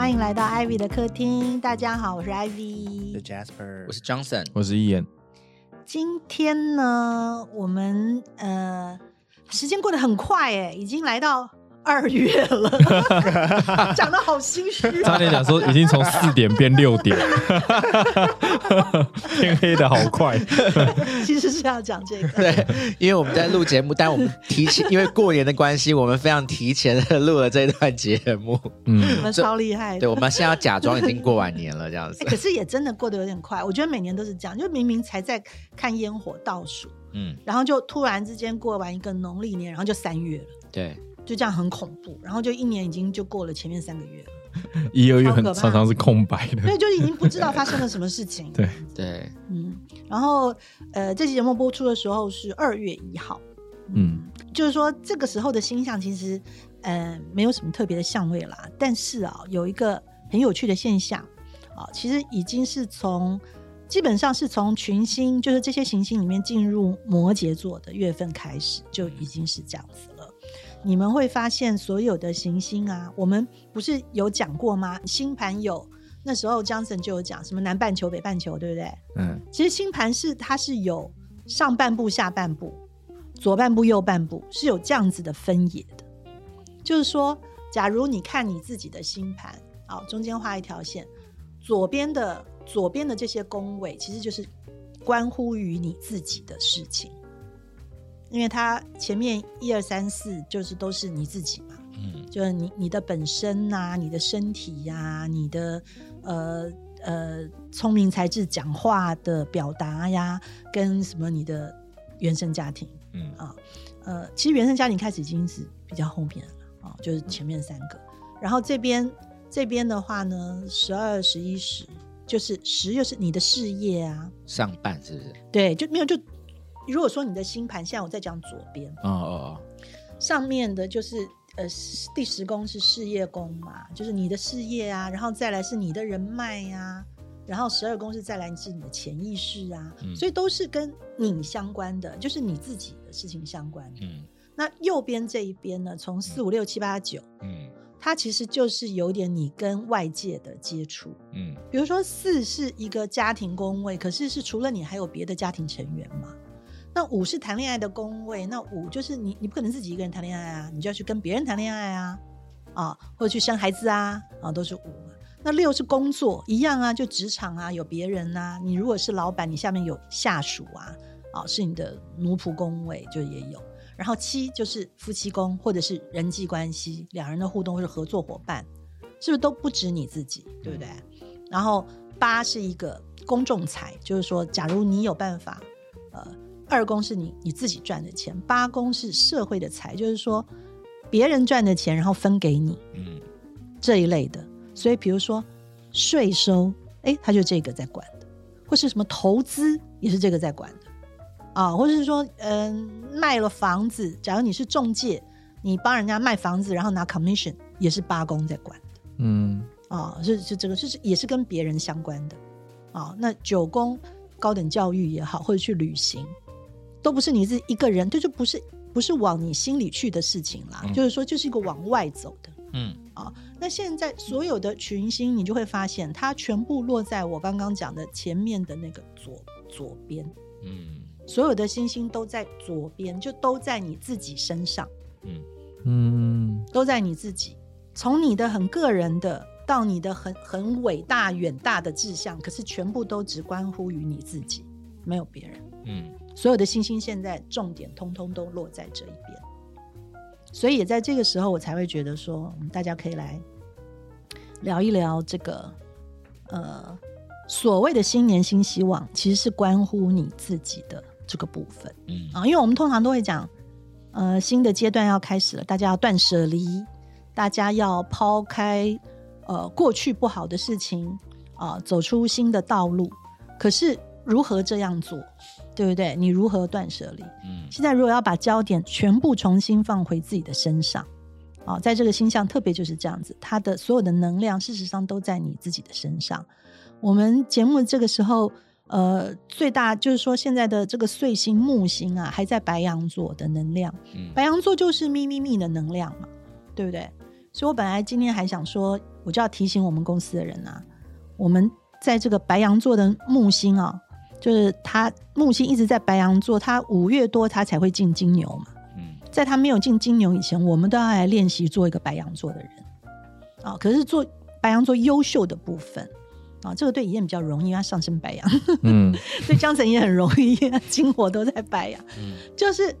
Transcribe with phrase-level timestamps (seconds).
[0.00, 1.60] 欢迎来到 Ivy 的客厅。
[1.60, 5.04] 大家好，我是 Ivy，我是 Jasper，我是 Johnson，我是 Ian。
[5.84, 8.98] 今天呢，我们呃，
[9.50, 11.50] 时间过得很快哎，已经来到。
[11.82, 12.70] 二月了，
[13.96, 15.02] 讲的好心虚。
[15.02, 17.16] 差点讲说已经从四点变六点，
[19.40, 20.38] 天黑的好快。
[21.24, 22.66] 其实是要讲这个，对，
[22.98, 28.60] 因为我们在录节目，但我们提前， 因为过年的关系，我们非常提前的录了这段节目。
[28.84, 29.98] 嗯，我们超厉害。
[29.98, 32.24] 对，我们现在要假装已经过完年了，这样子。
[32.24, 33.64] 可是也真的过得有点快。
[33.64, 35.42] 我觉得每年都是这样，就明明才在
[35.74, 40.44] 看烟火倒数，嗯，然后就突然之间过完一个农历年，然后就三月了。
[40.70, 40.96] 对。
[41.30, 48.50] 就这样很恐怖，然后就一年已经就过了前面三个月了， 一二月很常常是空白的，对，就已经不知道发生了什么事情。
[48.52, 49.76] 对对，嗯，
[50.08, 50.52] 然后
[50.92, 53.40] 呃，这期节目播出的时候是二月一号，
[53.94, 56.42] 嗯，就是说这个时候的星象其实
[56.82, 61.20] 呃没有什么特别的相位啦，但是啊有一个很有趣的现象
[61.76, 63.40] 啊，其实已经是从
[63.86, 70.09] 基本上是从群星，就是这些行星里面进入摩羯座的月份开始，就已经是这样子了。
[70.82, 74.98] 你们会发现，所有的行星啊，我们不是有讲过吗？
[75.04, 75.86] 星盘有
[76.22, 78.92] 那时候，Johnson 就有讲什么南半球、北半球，对不对？
[79.16, 81.10] 嗯，其实星盘是它是有
[81.46, 82.72] 上半部、下半部、
[83.34, 86.04] 左半部、右半部，是有这样子的分野的。
[86.82, 87.38] 就是说，
[87.70, 89.54] 假如你看你自己的星盘，
[89.86, 91.06] 好，中间画一条线，
[91.60, 94.46] 左边的左边的这些宫位，其实就是
[95.04, 97.10] 关乎于你自己的事情。
[98.30, 105.82] 因为它前面一二三四就是都是你自己嘛，嗯，就是你你的本身呐，你的身体呀，你的
[106.22, 106.70] 呃
[107.02, 110.40] 呃聪明才智、讲话的表达呀，
[110.72, 111.74] 跟什么你的
[112.20, 113.54] 原生家庭，嗯啊
[114.04, 118.00] 呃，其实原生家庭开始已经是比较后面了啊，就是前面三个，
[118.40, 119.10] 然后这边
[119.50, 121.84] 这边的话呢，十二十一十
[122.26, 125.32] 就是十又是你的事业啊，上半是不是？
[125.50, 126.16] 对，就没有就。
[126.90, 129.60] 如果说你的星盘，现在我在讲左边，哦哦哦，
[130.18, 131.16] 上面的就是
[131.56, 131.64] 呃
[132.14, 137.04] 第十宫是事业宫嘛，就是你的事业啊，然后再来是你的人脉呀，
[137.46, 143.92] 然后十二宫是再来是你的潜意识啊，所以都是跟你相关的，就是你自己的事情相关。
[144.00, 144.22] 嗯，
[144.54, 156.34] 那右边这一边呢，从四五六七八九，嗯，它其实就是有点你跟外界的接触，嗯，比如说四是一个家庭宫位，可是是除了你还有别的家庭成员嘛。
[156.92, 162.18] 那五是谈恋爱的宫位，那五就是你，你不可能自己一个人谈恋爱啊，你就要去跟别人谈恋爱啊，
[162.74, 164.80] 啊，或者去生孩子啊，啊，都是五。
[165.42, 168.58] 那六是工作，一样啊，就职场啊，有别人呐。
[168.62, 170.94] 你如果是老板，你下面有下属啊，
[171.32, 173.62] 啊，是你的奴仆宫位就也有。
[173.96, 178.66] 然后七就是夫妻宫，或者是人际关系，两人的互动或者合作伙伴，
[179.20, 180.88] 是不是都不止你自己，对不对？
[181.50, 181.86] 然后
[182.18, 185.60] 八是一个公众财，就是说，假如你有办法，
[186.10, 186.26] 呃。
[186.70, 190.44] 二宫是你你自己赚的钱，八宫是社会的财，就是说
[191.10, 193.20] 别人赚的钱，然后分给你，嗯，
[193.80, 194.42] 这一类的。
[194.72, 195.44] 所以比如说
[195.90, 196.72] 税收，
[197.02, 198.26] 哎，他就这个在管的，
[198.68, 200.86] 或是什么投资也是这个在管的，
[201.54, 205.20] 啊，或者是说，嗯，卖了房子，假如你是中介，
[205.60, 212.36] 你帮人家卖房子，然后拿 commission，也是八宫在管的，嗯，啊，是是这个，就是也是跟别人相关的，
[212.92, 213.98] 啊，那九宫
[214.38, 216.24] 高等教育也好，或者去旅行。
[217.02, 218.62] 都不是你自己一个人，这就不是
[218.92, 220.84] 不是往你心里去的事情啦。
[220.94, 222.50] 就是说，就是一个往外走的。
[222.72, 229.34] 嗯啊，那现在所有的群星，你就会发现，它全部落在我刚刚讲的前面的那个左
[229.68, 230.24] 左边。
[230.62, 234.88] 嗯，所有的星星都在左边，就都在你自己身上。
[235.22, 235.40] 嗯
[235.84, 237.56] 嗯，都在你自己，
[237.92, 244.64] 从你的很个人的，到你的很很伟大远大的志向，可是全部都只关乎于你自己，
[245.04, 245.60] 没有别人。
[245.86, 246.04] 嗯。
[246.40, 249.38] 所有的星星现在重点通通都落在这一边，
[250.50, 253.38] 所以也在这个时候，我才会觉得说，大家可以来
[254.62, 255.70] 聊一聊这个，
[256.48, 256.98] 呃，
[257.46, 262.30] 所谓的新年新希望，其实是关乎你自己的这个部分，嗯。
[262.32, 263.46] 啊，因为我们通常都会讲，
[264.12, 266.64] 呃，新的阶段要开始了，大家要断舍离，
[267.34, 268.98] 大家要抛开
[269.46, 271.18] 呃过去不好的事情
[271.56, 273.12] 啊，走出新的道路，
[273.58, 275.22] 可是如何这样做？
[275.80, 276.14] 对不对？
[276.14, 277.22] 你如何断舍离？
[277.42, 281.02] 嗯，现在如果要把焦点全部重新放回自己的身上，
[281.64, 286.44] 啊，在这个星象特别就是这样子，它的所有的能量事实上都在你自己的身上。
[287.00, 288.52] 我们节目这个时候，
[288.88, 293.94] 呃，最大就是说现在的这个岁星木星啊，还在白羊座的能量，
[294.34, 296.28] 白羊座就是咪咪咪的能量嘛，
[296.74, 297.08] 对不对？
[297.54, 300.84] 所以我本来今天还想说，我就要提醒我们公司的人啊，
[301.38, 301.70] 我们
[302.02, 303.98] 在这个白羊座的木星啊，
[304.40, 308.72] 就是他木星一直在白羊座，他五月多他才会进金牛嘛。
[308.96, 312.68] 嗯，在他没有进金牛以前，我们都要来练习做一个白羊座的人
[313.62, 313.76] 啊。
[313.78, 314.24] 可是做
[314.60, 316.08] 白羊座优秀的部分
[316.62, 318.50] 啊，这个对燕比较容易，因为他上升白羊。
[318.82, 319.14] 嗯，
[319.46, 320.56] 对江辰也很容易，
[320.88, 322.00] 金火都在白羊。
[322.18, 322.94] 嗯，就是，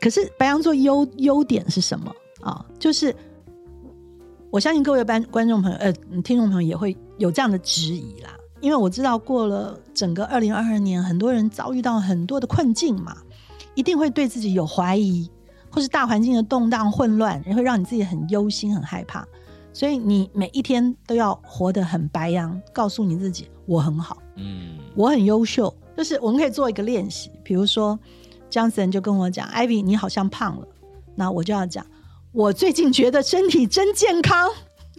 [0.00, 2.64] 可是白羊座优优点是什么啊？
[2.78, 3.14] 就是。
[4.50, 5.92] 我相信各位班观众朋友，呃，
[6.22, 8.30] 听众朋友也会有这样的质疑啦，
[8.60, 13.16] 因为我知道过了整个二零二二年，很多人遭遇到很多的困境嘛，
[13.74, 15.30] 一定会对自己有怀疑，
[15.70, 19.26] 或是大环境的动荡混乱，也会让你自己很忧心、很害怕，
[19.72, 27.98] 所以你每一天都要活得很白羊，告诉你自己我很好，嗯，我很优秀，就是我们可以做一个练习，比如说
[28.48, 30.66] 姜思仁就跟我讲，Ivy 你好像胖了，
[31.16, 31.84] 那我就要讲。
[32.32, 34.50] 我最近觉得身体真健康，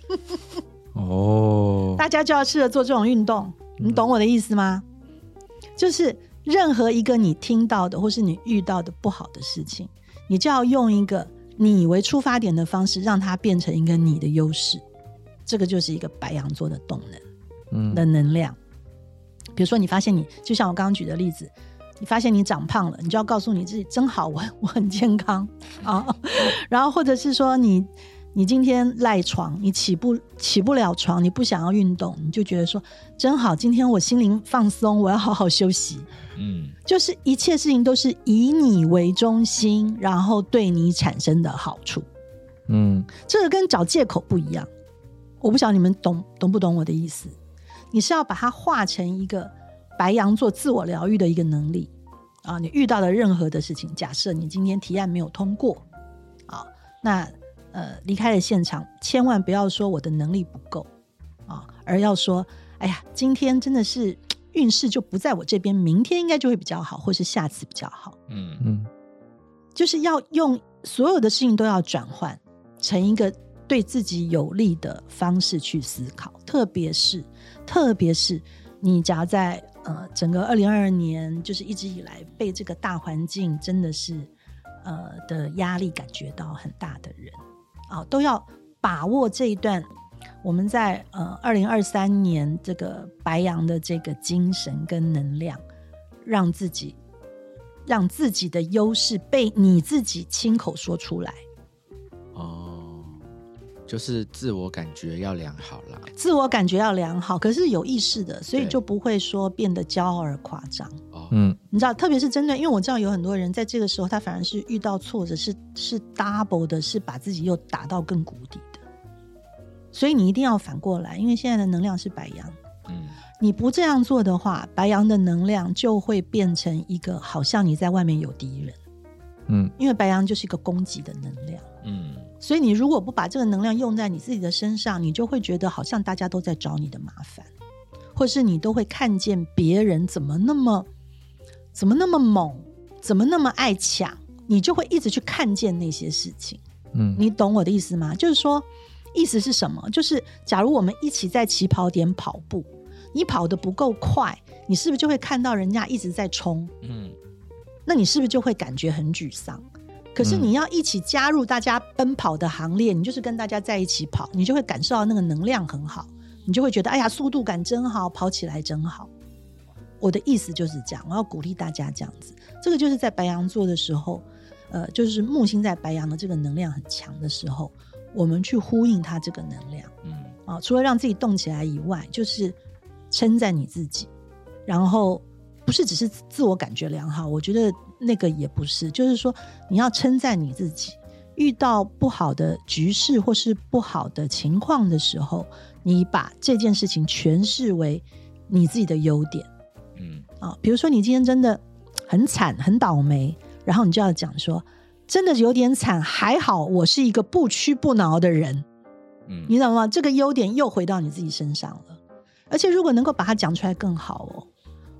[0.95, 4.81] 哦，大家就要试着做这种运动，你懂我的意思吗？
[5.77, 9.87] 就是任何一个你听到的或是你遇到的不好的事情，
[10.29, 11.27] 你就要用一个
[11.57, 14.81] 你为出发点的方式，让它变成一个你的优势。
[15.45, 17.21] 这个就是一个白羊座的动能，
[17.71, 18.55] 嗯，的能量。
[19.53, 21.49] 比如说，你发现你就像我刚刚举的例子。
[21.97, 25.47] 你发现你长胖了，你就要告诉你自己真好，我 我很健康
[25.81, 26.05] 啊。
[26.67, 27.85] 然后或者是说你
[28.37, 32.83] 你今天赖床，你起不起不了床，你不想要运动，你就觉得说
[33.17, 35.99] 真好，今天我心灵放松，我要好好休息。
[36.37, 42.03] 嗯，就是一切事情都是以你为中心，然后对你产生的好处。
[42.67, 44.67] 嗯，这个跟找借口不一样。
[45.39, 47.29] 我不晓得你们懂懂不懂我的意思？
[47.91, 49.49] 你是要把它化成一个。
[49.97, 51.89] 白羊座自我疗愈的一个能力
[52.43, 55.81] 啊，你遇到的任何的事情，假设你今天提案没有通过
[56.47, 56.65] 啊，
[57.01, 57.25] 那
[57.75, 60.87] 呃离开了现场，千万不要说我的能力不够
[61.45, 62.45] 啊，而要说，
[62.77, 64.17] 哎呀，今天真的是
[64.53, 68.17] 运势就不在我这边，明天应该就会比较好，或是下次比较好。
[68.29, 68.85] 嗯嗯，
[69.73, 72.39] 就是要用所有的事情都要转换
[72.79, 73.29] 成一个
[73.67, 77.21] 对自己有利的方式去思考，特别是
[77.65, 78.41] 特别是
[78.79, 79.61] 你夹在。
[79.87, 84.19] 呃，整个二零二二年，就是一直以来被这个大环境真的是
[84.83, 87.31] 呃的压力感觉到很大的人
[87.95, 88.45] 啊，都要
[88.81, 89.81] 把握这一段
[90.43, 95.57] 我们在呃二零二三年这个白羊的这个精神跟能量，
[96.25, 96.95] 让自己
[97.85, 101.33] 让自己的优势被你自己亲口说出来。
[103.95, 110.85] 就是自我感觉要良好啦，自我感觉要良好，可是有意识的，所以就不会说变得骄傲而夸张。
[111.13, 118.79] 哦，嗯，你知道，特别是针对，因为我知道有很多人在这个时候，他反而是遇到挫折，是是 double 的，是把自己又打到更谷底的。
[119.93, 122.53] 所以你一定要反过来，因为现在的能量是白羊，
[122.89, 123.07] 嗯，
[123.39, 128.73] 你不这样做的话，白羊的能量就会变成一个好像你在外面有敌人，
[129.47, 132.13] 嗯，因为白羊就是一个攻击的能量，嗯。
[132.45, 137.43] 所以你如果不把这个能量用在你自己的身上，你就会觉得好像大家都在找你的麻烦，
[138.13, 140.85] 或是你都会看见别人怎么那么
[141.73, 142.55] 怎么那么猛，
[143.01, 144.15] 怎么那么爱抢，
[144.45, 146.59] 你就会一直去看见那些事情。
[146.93, 148.13] 嗯，你懂我的意思吗？
[148.13, 148.63] 就是说，
[149.15, 149.89] 意思是什么？
[149.89, 152.63] 就是假如我们一起在起跑点跑步，
[153.11, 156.69] 你跑得不够快，你是不是就会看到人家一直在冲？
[156.83, 157.09] 嗯，
[157.83, 159.59] 那你是不是就会感觉很沮丧？
[160.15, 166.07] 可是你要一起加入大家奔跑的行列，你就是跟大家在一起跑，你就会感受到那个能量很好，
[166.45, 169.09] 你就会觉得哎呀，速度感真好，跑起来真好。
[169.99, 172.33] 我的意思就是这样，我要鼓励大家这样子。
[172.63, 174.21] 这个就是在白羊座的时候，
[174.71, 177.69] 呃，就是木星在白羊的这个能量很强的时候，
[178.13, 179.89] 我们去呼应它这个能量。
[180.05, 180.13] 嗯，
[180.45, 182.53] 啊，除了让自己动起来以外，就是
[183.11, 184.07] 称赞你自己，
[184.65, 185.21] 然后
[185.65, 187.69] 不是只是自我感觉良好，我觉得。
[188.05, 189.33] 那个也不是，就是说
[189.69, 190.93] 你要称赞你自己。
[191.35, 195.45] 遇到不好的局势或是不好的情况的时候，
[195.83, 198.01] 你把这件事情诠释为
[198.47, 199.45] 你自己的优点。
[199.97, 201.59] 嗯，啊，比如说你今天真的
[202.07, 203.35] 很惨、很倒霉，
[203.65, 204.63] 然后你就要讲说，
[205.05, 208.63] 真的有点惨，还好我是一个不屈不挠的人。
[209.27, 209.89] 嗯，你知道吗？
[209.89, 211.97] 这个优点又回到你自己身上了。
[212.49, 214.47] 而且如果能够把它讲出来更好哦，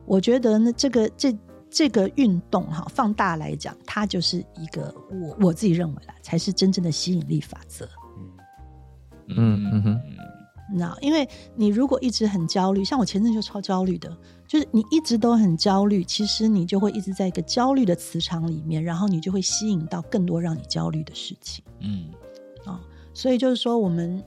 [0.06, 1.34] 我觉得呢，这个这。
[1.76, 7.86] 这个运动哈，放大来讲，它就是一个我我自己认为啦，才是真正的吸引力法则。
[9.28, 10.00] 嗯嗯哼，
[10.74, 14.18] 那因为你如果一直很焦虑，像我前阵就超焦虑的，
[14.48, 21.62] 就是你一直都很焦虑，其实你就会一直在一个焦虑的磁场里面，然后你就会吸引到更多让你焦虑的事情。
[21.82, 22.06] 嗯，
[22.64, 22.80] 啊，
[23.14, 24.24] 所以就是说，我们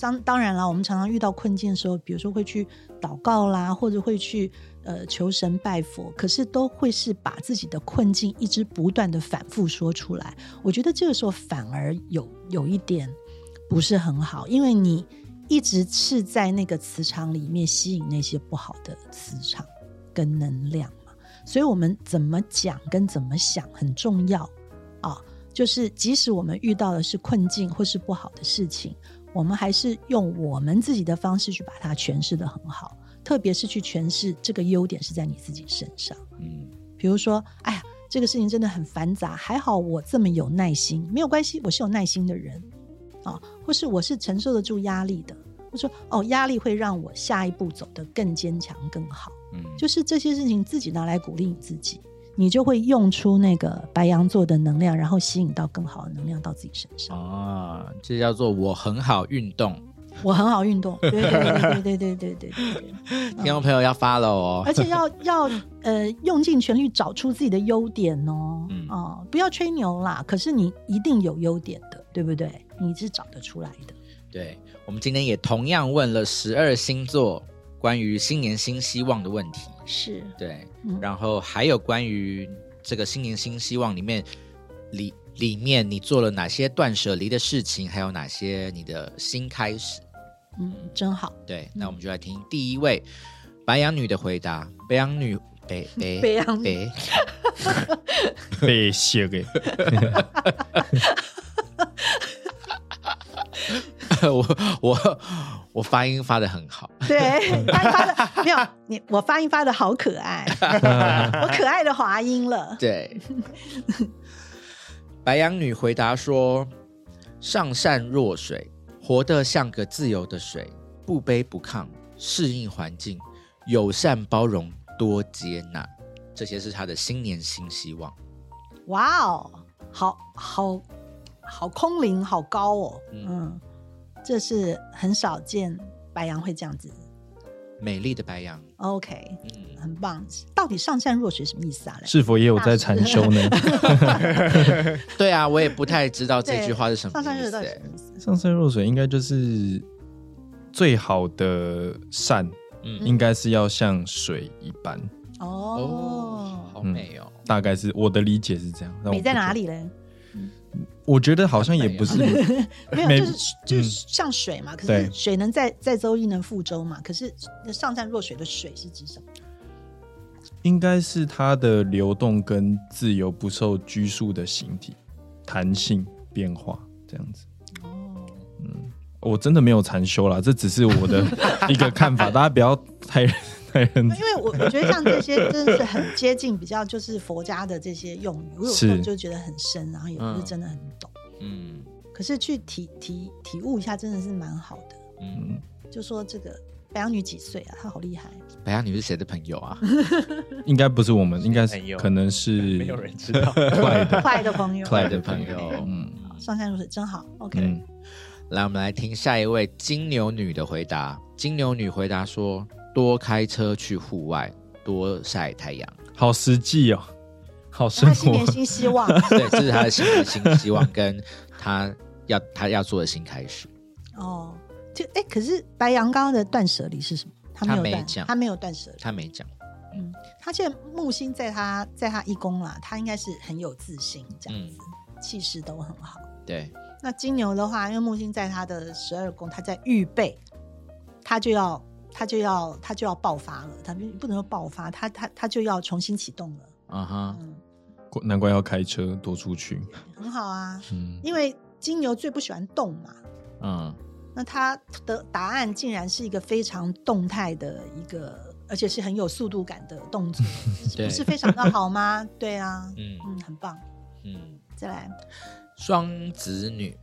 [0.00, 2.66] 当当然了，我们常常遇到困境的时候，比如说会去
[3.00, 4.50] 祷告啦，或者会去
[4.88, 10.34] 呃求神拜佛，可是都会是把自己的困境一直不断的反复说出来。
[10.62, 13.06] 我觉得这个时候反而有有一点
[13.68, 15.04] 不是很好，因为你
[15.46, 19.66] 一直是在那个磁场里面吸引那些不好的磁场
[20.14, 21.12] 跟能量嘛。
[21.44, 24.48] 所以我们怎么讲跟怎么想很重要
[25.02, 25.22] 啊。
[25.52, 28.94] 就是即使我们遇到的是困境或是不好的事情，
[29.34, 32.96] 我们还是用我们自己的方式去把它诠释的很好，
[33.28, 36.16] 特别是去诠释这个优点是在你自己身上。
[36.38, 36.66] 嗯，
[36.96, 42.58] 比如说，哎呀，这个事情真的很繁杂，还好我这么有耐心，没有关系，我是有耐心的人
[43.24, 45.36] 啊，或是我是承受得住压力的，
[45.70, 49.30] 我说哦，压力会让我下一步走得更坚强、更好。
[49.52, 52.00] 嗯，就是这些事情自己拿来鼓励你自己。
[52.34, 57.18] 你就会用出那个白羊座的能量，然后吸引到更好的能量到自己身上。
[57.18, 59.76] 啊，这叫做我很好运动，
[60.24, 60.98] 我很好运动。
[61.00, 63.32] 对对对对对对对对对。
[63.42, 65.50] 听众朋友要发了哦，而且要要
[65.82, 68.66] 呃用尽全力找出自己的优点哦。
[68.70, 70.24] 嗯啊，不要吹牛啦。
[70.26, 72.50] 可是你一定有优点的，对不对？
[72.80, 73.94] 你是找得出来的。
[74.30, 77.42] 对，我们今天也同样问了十二星座。
[77.80, 80.66] 关于新年新希望的问题是对，
[81.00, 82.50] 然后还有关于
[82.82, 84.24] 这个新年新希望里面
[84.90, 90.00] 里里面你做了哪些断舍离的事情，还有哪些你的新开始？
[90.60, 91.32] 嗯，真好。
[91.46, 93.02] 对，那我们就来听第一位
[93.64, 94.68] 白羊女的回答。
[94.88, 96.90] 白羊女，北北白羊北，
[98.60, 99.44] 被写给。
[104.22, 105.20] 我我
[105.72, 107.18] 我发音发的很好，对，
[107.66, 110.44] 发音发的没有你，我发音发的好可爱，
[111.40, 112.76] 我可爱的滑音了。
[112.80, 113.20] 对，
[115.22, 116.66] 白羊女回答说
[117.40, 118.68] ：“上善若水，
[119.08, 120.70] 活得像个自由的水，
[121.06, 121.86] 不卑不亢，
[122.18, 123.18] 适应环境，
[123.66, 125.88] 友善包容，多接纳，
[126.34, 128.14] 这些是他的新年新希望。”
[128.88, 129.50] 哇哦，
[129.90, 130.82] 好好
[131.40, 133.58] 好空灵，好高哦，嗯。
[134.22, 135.74] 这是很少见，
[136.12, 136.92] 白羊会这样子。
[137.80, 140.24] 美丽的白羊，OK，嗯，很棒。
[140.54, 141.96] 到底上善若水什么意思啊？
[142.04, 143.40] 是否也有在禅修呢？
[145.16, 147.82] 对啊，我也不太知道这句话是什么 上善若水。
[148.18, 149.82] 上善若水应该就是
[150.72, 152.48] 最好的善，
[152.82, 155.00] 嗯，应该是要像水一般。
[155.40, 157.30] 哦，好美哦。
[157.46, 158.94] 大概是我的理解是这样。
[159.04, 159.88] 美在哪里嘞？
[161.08, 162.18] 我觉得好像也不是，
[162.92, 164.76] 没有，就是就是像水嘛。
[164.76, 167.00] 可是水能载载舟，亦能覆舟嘛。
[167.02, 167.34] 可是
[167.72, 169.26] 上善若水的水是指什么？
[170.62, 174.94] 应该是它的流动跟自由，不受拘束的形体，
[175.46, 177.46] 弹性变化这样子。
[177.82, 177.88] 哦，
[178.60, 181.24] 嗯，我真的没有禅修啦，这只是我的
[181.70, 183.26] 一个看法， 大家不要太。
[183.74, 191.10] 因为我我觉得像这些真的是很接近比较就是佛家的这些用语，我有时候就觉得很深，然后也不是真的很懂。
[191.40, 191.82] 嗯，
[192.12, 194.96] 可是去体体体悟一下，真的是蛮好的。
[195.20, 195.60] 嗯，
[195.90, 196.50] 就说这个
[196.92, 197.76] 白羊女几岁啊？
[197.80, 198.30] 她好厉害。
[198.64, 199.78] 白羊女是谁的朋友啊？
[200.66, 203.52] 应该不是我们，应该是可能是没有人知道。
[203.80, 205.72] 快的 快的朋友，快的朋友。
[205.86, 207.24] 嗯，上善如水真好。
[207.38, 207.82] OK，
[208.50, 211.20] 来我们来听下一位金牛女的回答。
[211.36, 212.66] 金牛女回答说。
[212.98, 214.52] 多开车去户外，
[214.84, 217.00] 多晒太阳，好实际哦，
[217.70, 218.14] 好生活。
[218.16, 221.22] 新年新希望， 对，这是他的新年新希望，跟
[221.56, 221.94] 他
[222.26, 223.68] 要他要做的新开始。
[224.16, 224.52] 哦，
[224.92, 227.32] 就哎，可是白羊刚刚的断舍离是什么？
[227.54, 229.46] 他没有讲，他没有断舍离，他没讲。
[229.94, 234.76] 嗯，他现在木星在他在他一宫啦，他应该是很有自信，这样子，
[235.22, 236.18] 气势都很好。
[236.44, 236.68] 对，
[237.00, 240.36] 那金牛的话，因为木星在他的十二宫，他在预备，
[241.22, 241.80] 他就要。
[242.18, 246.64] 他就要他就要爆发了，他不能说爆发，他他他就要重新启动了。
[246.88, 247.38] 啊哈，
[248.24, 249.80] 难怪要开车多出去，
[250.16, 250.82] 很好啊。
[250.90, 253.14] 嗯，因为金牛最不喜欢动嘛。
[253.62, 253.94] 嗯，
[254.34, 260.44] 那他的答案竟然是一个非常动态的一个，而且是很有速度感的动作，
[260.98, 262.26] 不是非常的好吗？
[262.36, 263.78] 对啊，嗯嗯，很棒。
[264.24, 265.08] 嗯，再来，
[265.76, 266.98] 双子女。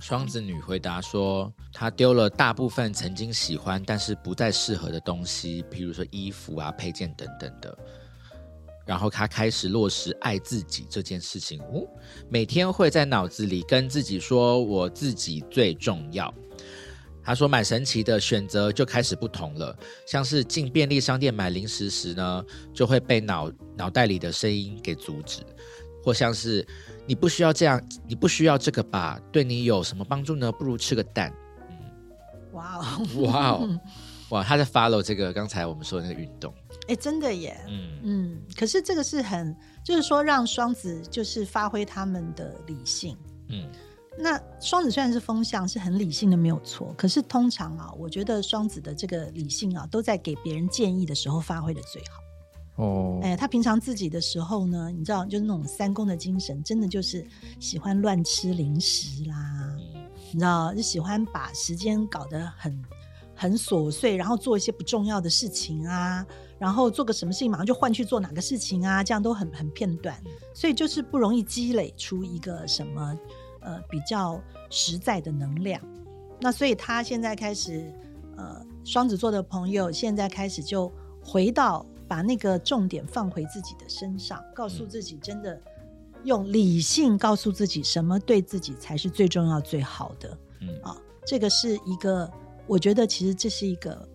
[0.00, 7.78] 双子女回答说：“她丢了大部分曾经喜欢但是不再适合的东西，譬如说衣服啊、配件等等的。
[8.86, 11.60] 然后她开始落实爱自己这件事情。
[11.64, 11.86] 哦，
[12.30, 16.32] 每天会在脑子里跟自己说：‘我自己最重要。’
[17.22, 19.78] 她说蛮神奇的，选择就开始不同了。
[20.06, 25.42] 像是进便利商店买零食时呢，就会被脑脑袋里的声音给阻止。”
[26.02, 26.66] 或像是
[27.06, 29.20] 你不需要这样，你不需要这个吧？
[29.30, 30.50] 对你有什么帮助呢？
[30.52, 31.32] 不如吃个蛋。
[31.68, 31.76] 嗯，
[32.52, 33.80] 哇哦，哇哦，
[34.30, 36.52] 哇，他在 follow 这个刚才我们说的那个运动。
[36.88, 37.60] 哎，真的耶。
[37.68, 39.54] 嗯嗯，可是这个是很，
[39.84, 43.16] 就是说让双子就是发挥他们的理性。
[43.48, 43.68] 嗯。
[44.18, 46.92] 那双子虽然是风向，是很理性的，没有错。
[46.98, 52.20] 可是通常啊，我觉得双子的这个理性啊，都在给别人建议的时候发挥的最好。
[52.80, 57.26] 哦，哎，他平常自己的时候呢，你知道，就是那种三公的精神，真的就是
[57.58, 59.76] 喜欢乱吃零食啦，
[60.32, 62.84] 你知道，就喜欢把时间搞得很
[63.36, 66.24] 很琐碎，然后做一些不重要的事情啊，
[66.58, 70.16] 然后做个什么事情马上就换去做哪个事情啊，这样都很很片段，
[70.54, 73.16] 所以就是不容易积累出一个什么。
[73.62, 75.78] 呃，比较实在的能量，
[76.40, 77.92] 那所以他现在开始，
[78.38, 80.90] 呃，双子座的朋友现在开始就
[81.22, 85.56] 回到把那个重点放回自己的身上，告诉自己真的
[86.24, 90.36] 用理性告诉自己什么对自己才是最重要、最好的。
[90.60, 92.28] 嗯啊，这个是一个，
[92.66, 94.08] 我觉得其实这是一个，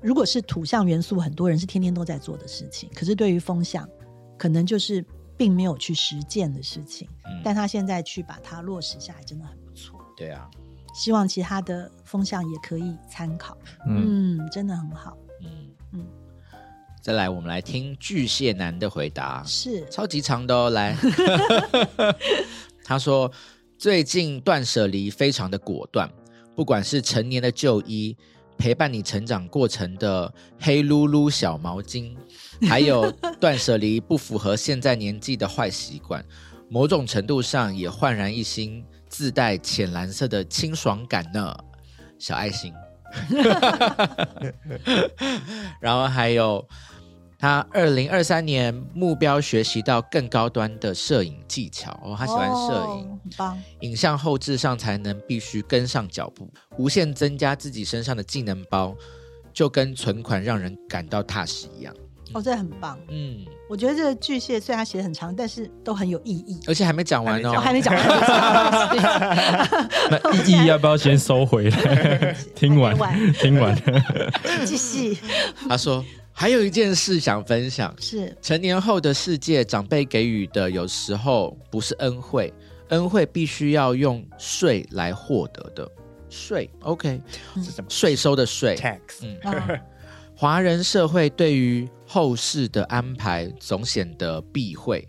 [0.00, 3.88] 如果是土象元素，很多人是天天都在做的事情，可是对于风象，
[4.36, 5.04] 可能就是。
[5.34, 9.98] 并没有去实践的事情，嗯但他现在去把它落实下来，真的很不错。
[10.14, 10.48] 对啊，
[10.94, 13.56] 希望其他的风象也可以参考。
[13.88, 15.16] 嗯，真的很好。
[17.02, 20.70] 再来，我们来听巨蟹男的回答，是超级长的哦。
[20.70, 20.96] 来，
[22.84, 23.28] 他说
[23.76, 26.08] 最近断舍离非常的果断，
[26.54, 28.16] 不管是成年的旧衣，
[28.56, 32.14] 陪伴你成长过程的黑噜噜小毛巾。
[32.68, 36.24] 还有断舍离不符合现在年纪的坏习惯，
[36.70, 41.52] 某种程度上也焕然一新，自带浅蓝色的清爽感呢。
[42.20, 42.72] 小爱心，
[45.80, 46.64] 然后还有
[47.42, 58.94] 他二零二三年目标学习到更高端的摄影技巧哦，他喜欢摄影，很棒，影像后置上才能必须跟上脚步，无限增加自己身上的技能包，
[59.52, 61.92] 就跟存款让人感到踏实一样。
[62.32, 62.96] 哦，这很棒。
[63.08, 66.60] 嗯，我觉得这个巨蟹虽然写的很长，但是都很有意义。
[66.68, 68.06] 而且还没讲完哦，还没讲完。
[70.08, 72.36] 那意义 要不要先收回来？
[72.54, 72.96] 听完，
[73.32, 73.76] 听完，
[74.64, 75.18] 继续。
[75.68, 82.52] 他说还有一件事想分享，是成年后的世界，长辈给予的有时候不是恩惠，
[82.88, 85.88] 恩惠必须要用税来获得的。
[86.28, 87.20] 税，OK，
[87.56, 87.90] 是什么？
[87.90, 88.98] 税收的税，tax。
[89.20, 89.80] 嗯。
[90.34, 95.06] 华人社会对于后事的安排总显得避讳。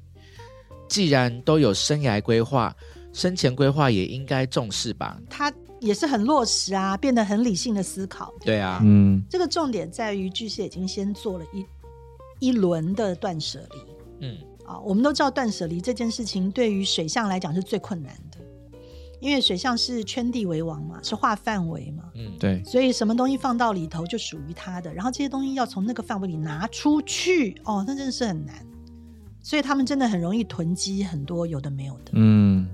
[0.87, 2.75] 既然都有生涯规划，
[3.13, 5.17] 生前规划也应该重视吧？
[5.29, 5.51] 他
[5.83, 8.33] 也是很落实啊，变得很理性的思考。
[8.41, 14.27] 对啊，嗯，这个重点在于巨蟹已经先做了一一轮的断舍离。
[14.27, 18.37] 嗯，啊，我们都知道断舍离这件事情对于水象来讲是最困难的。
[19.19, 28.53] 因为水象是圈地为王嘛，是划范围嘛，嗯，对，所以什么东西放到里头就属于他的，然后这些东西要从那个范围里拿出去，哦，那真的是很难，
[29.41, 32.67] 所以他们真的很容易囤积很多有的没有的，嗯，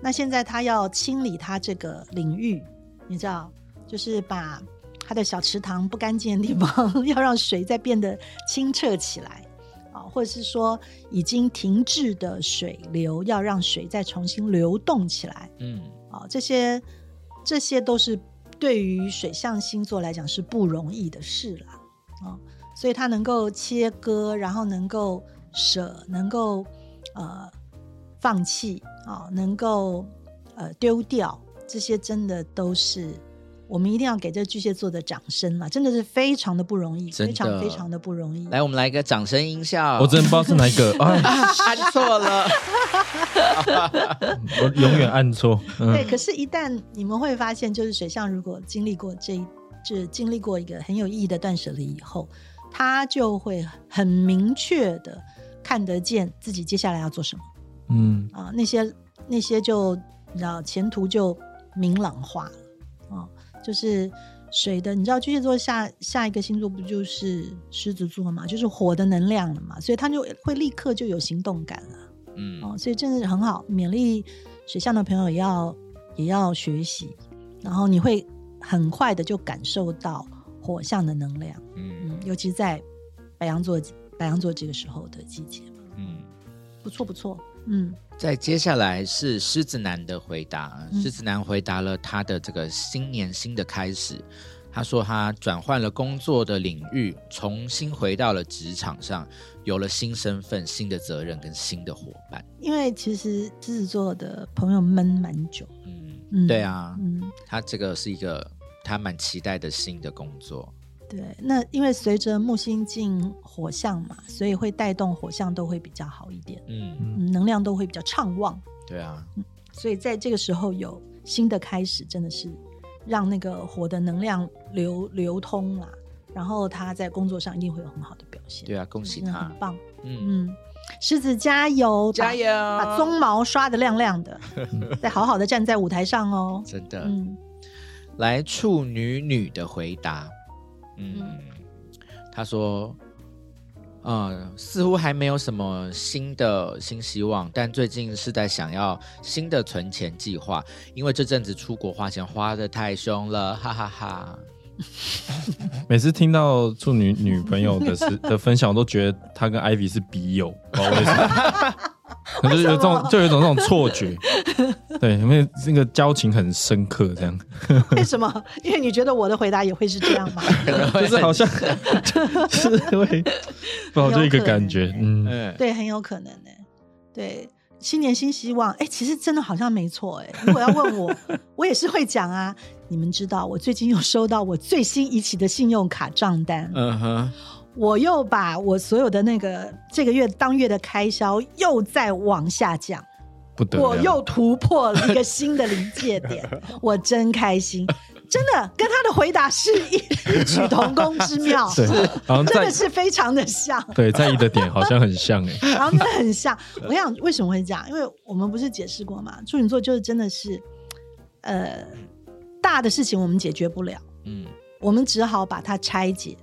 [0.00, 2.62] 那现在他要清理他这个领域，
[3.08, 3.50] 你知道，
[3.86, 4.62] 就是把
[5.00, 9.44] 他的小池塘不干净的地方， 要让水再变得清澈起来
[9.92, 10.00] 啊。
[10.10, 10.78] 或者是说
[11.10, 15.50] 已经停滞的水流，要让水再重新流动起来。
[15.58, 15.80] 嗯，
[16.10, 16.80] 啊，这些
[17.44, 18.18] 这些都是
[18.58, 21.66] 对于水象星座来讲是不容易的事了。
[22.26, 22.38] 啊，
[22.74, 26.64] 所以他能够切割，然后能够舍，能够
[27.14, 27.50] 呃
[28.20, 30.04] 放弃啊，能够
[30.56, 33.14] 呃丢掉，这些真的都是。
[33.68, 38.46] 我们一定要给这巨蟹座的掌声了，真的是非常的不容易，非常非常的不容易。
[38.46, 39.98] 来，我们来一个掌声音效。
[40.00, 42.46] 我真不知道是哪一个， 按错了，
[44.62, 45.60] 我永远按错。
[45.78, 49.44] 对，可是，一旦你们会发现，就是水象如果经历过这一，
[49.84, 52.28] 这经历过一个很有意义的断舍离以后，
[52.70, 55.20] 他就会很明确的
[55.64, 57.42] 看得见自己接下来要做什么。
[57.88, 58.94] 嗯啊，那些
[59.28, 59.94] 那些就
[60.32, 61.36] 你知道前途就
[61.74, 63.28] 明朗化了啊。
[63.64, 64.10] 就是
[64.52, 68.46] 水的，你知道巨蟹座下下一个星座不就是狮子座嘛？
[68.46, 71.98] 就是火的能量了嘛，所以他就会立刻就有行动感了。
[72.36, 74.24] 嗯，哦，所以真的是很好，勉励
[74.66, 75.74] 水象的朋友也要
[76.14, 77.16] 也要学习，
[77.60, 78.24] 然后你会
[78.60, 80.24] 很快的就感受到
[80.62, 81.60] 火象的能量。
[81.74, 82.80] 嗯嗯，尤其在
[83.38, 83.80] 白羊座
[84.16, 85.82] 白羊座这个时候的季节嘛。
[85.96, 86.18] 嗯，
[86.82, 87.36] 不错不错。
[87.66, 90.88] 嗯，在接下来是狮子男的回答。
[91.02, 94.22] 狮子男回答了他的这个新年新的开始，
[94.72, 99.26] 他说他转换了工作的领域，重新回到了职场上，
[99.64, 102.44] 有了新身份、新的责任跟新的伙伴。
[102.60, 105.66] 因为其实狮子座的朋友闷蛮久，
[106.30, 108.50] 嗯，对啊，嗯，他这个是一个
[108.84, 110.72] 他蛮期待的新的工作。
[111.08, 118.60] 对，那因为随着木星进火象嘛，所以会带动火象都会比较好一点，嗯，能量都会比较畅旺。
[118.86, 119.24] 对啊，
[119.72, 122.48] 所以在这个时候有新的开始，真的是
[123.06, 125.88] 让那个火的能量流流通啦。
[126.34, 128.66] 然后他在工作上一定会有很好的表现。
[128.66, 129.74] 对啊，恭喜他，很棒。
[130.04, 130.56] 嗯嗯，
[131.00, 134.38] 狮子加油，加油，把鬃毛刷的亮亮的，
[135.00, 136.62] 再好好的站在舞台上哦。
[136.66, 137.34] 真的，嗯，
[138.18, 140.28] 来处女女的回答。
[140.96, 141.38] 嗯，
[142.32, 142.94] 他说，
[144.04, 154.38] 嗯，似乎还没有什么新的新希望，但最近是在想要新的存钱计划，因为这阵子出国花钱花的太凶了，哈哈哈。
[155.88, 161.74] 每次听到处女女朋友的事 的分享，我都觉得他跟 Ivy 是笔友，不知道为什么。
[162.42, 164.16] 可是有这种，就有一种那种错觉，
[165.00, 167.38] 对，因为那个交情很深刻，这样。
[167.92, 168.44] 为什么？
[168.64, 170.42] 因为你觉得我的回答也会是这样吗？
[171.00, 171.46] 就是好像
[172.50, 173.24] 是会，
[173.92, 176.50] 不好就一个感觉，嗯，对，很有可能呢。
[177.14, 181.14] 对，新年新希望，哎，其实真的好像没错，哎，如果要问我，
[181.54, 182.54] 我也是会讲啊。
[182.88, 187.32] 你们知道，我最近又收到我最新一期的信用卡账单，嗯哼。
[187.76, 193.04] 我又把我所有的那个这个月当月的开销又再往下降，
[193.54, 196.48] 不得我又突破了一个新的临界点，
[196.80, 197.86] 我真开心，
[198.30, 199.98] 真的跟他的回答是异
[200.44, 201.86] 曲同工之妙， 是，
[202.26, 206.56] 真的是非常的像，对，在意的点好像很像哎，然后真的很像。
[206.88, 207.84] 我想为什么会这样？
[207.88, 209.38] 因为我们不是解释过吗？
[209.46, 210.60] 处女座就是真的是，
[211.42, 211.86] 呃，
[212.62, 214.46] 大的事情我们解决不了，嗯，
[214.80, 216.36] 我们只好把它拆解。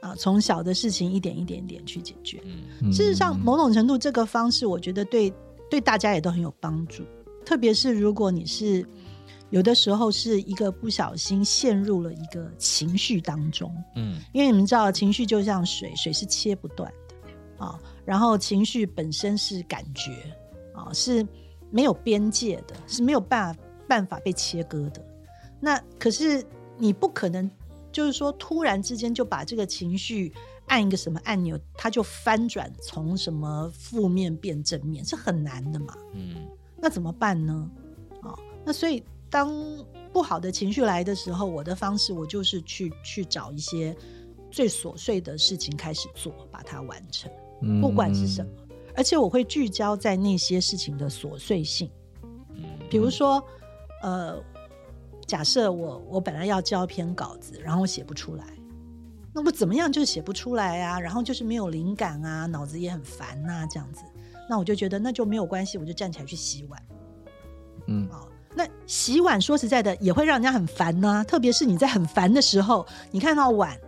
[0.00, 2.42] 啊，从小的事情一点一点点去解决。
[2.80, 5.32] 嗯，事实上，某种程度这个方式，我觉得对
[5.68, 7.04] 对大家也都很有帮助。
[7.44, 8.86] 特别是如果你是
[9.50, 17.78] 有的时候是一个不小心陷入了一个情绪当中，嗯，因为你们知道，情绪就像水，水是切不断的啊。
[18.04, 20.12] 然后情绪本身是感觉
[20.74, 21.26] 啊，是
[21.70, 25.04] 没有边界的，是没有办法办法被切割的。
[25.60, 26.42] 那可是
[26.78, 27.50] 你不可能。
[27.92, 30.32] 就是说，突然之间就把这个情绪
[30.66, 35.96] 按一个什么按钮，它就翻转从什么负面变正面，是很难的嘛。
[36.14, 37.70] 嗯，那怎么办呢？
[38.22, 39.52] 啊，那所以当
[40.12, 43.96] 不好的情绪来的时候，我的方式我就是去去找一些
[44.50, 47.30] 最琐碎的事情开始做，把它完成，
[47.80, 48.50] 不管是什么，
[48.94, 51.90] 而且我会聚焦在那些事情的琐碎性。
[52.54, 53.42] 嗯，比如说，
[54.02, 54.40] 呃。
[55.30, 58.44] 假设我我本来要交篇稿子，然后我写不出来，
[59.32, 60.98] 那我怎么样就是写不出来啊？
[60.98, 64.02] 然后就是没有灵感啊，脑子也很烦呐，这样子，
[64.48, 66.82] 那我就觉得那就没有关系，我就站起来去洗碗。
[67.86, 73.78] 嗯，好，那洗碗说实在的也会让人家很烦呢，特别是你在很烦的时候，你看到碗，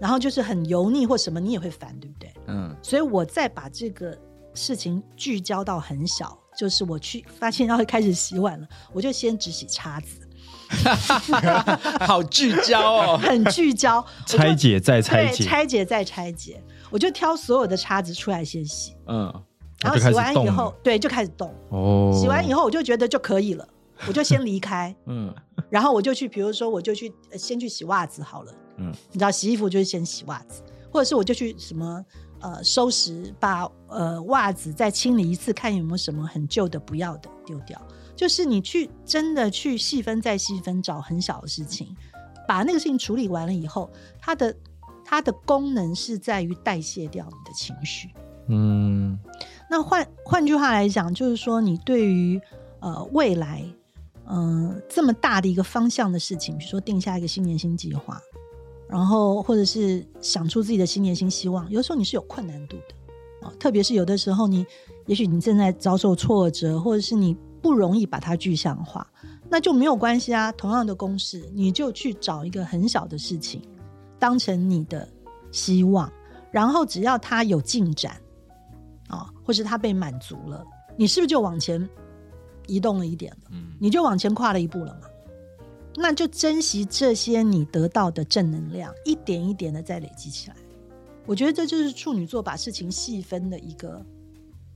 [0.00, 2.32] 然后就是很油腻或什么，你也会烦，对不对？
[2.46, 4.18] 嗯，所以我再把这个
[4.54, 10.25] 事情聚焦到很小，就是我去发现要开始洗碗了，我就先只洗叉子。
[12.06, 19.32] 好聚焦哦， 很聚焦，拆解再拆解，拆解再拆解，我就挑所有的叉子出来先洗，嗯，
[19.80, 23.66] 然后洗完以后，对，就开始动，哦，洗完以后我就觉得就可以了，
[24.06, 25.34] 我就先离开， 嗯，
[25.70, 32.04] 然后我就去，比如说我就去先去洗袜子好了，嗯，你知道洗衣服就是先洗袜子，或者是我就去什么
[32.40, 37.80] 呃收拾，把呃袜子再清理一次，看有没有什么很旧的不要的丢掉。
[38.16, 41.94] 就是你去真的去细分再细分，找很小的事情，
[42.48, 44.56] 把那个事情处理完了以后，它的
[45.04, 48.08] 它的功能是在于代谢掉你的情绪。
[48.48, 49.18] 嗯，
[49.70, 52.40] 那换换句话来讲，就是说你对于
[52.80, 53.62] 呃未来
[54.26, 58.18] 嗯这么大的一个方向的事情，比如说定下一个新年新计划，
[58.88, 64.64] 然后或者是想出自己的新年新希望，有的时候你是有困难度的啊，特别是有的时候你
[65.04, 67.36] 也许你正在遭受挫折，或者是你。
[67.66, 69.04] 不容易把它具象化，
[69.50, 70.52] 那就没有关系啊。
[70.52, 73.60] 同样的公式，你就去找一个很小的事情，
[74.20, 75.08] 当成你的
[75.50, 76.08] 希望，
[76.52, 78.20] 然后只要它有进展
[79.08, 80.64] 啊，或是它被满足了，
[80.96, 81.90] 你是不是就往前
[82.68, 83.50] 移动了一点了？
[83.50, 85.08] 嗯，你就往前跨了一步了嘛？
[85.96, 90.56] 那就珍惜这些你得到的正能量，一点一点的再累积起来。
[91.26, 94.00] 我觉得这就是处女座把事情细分的一个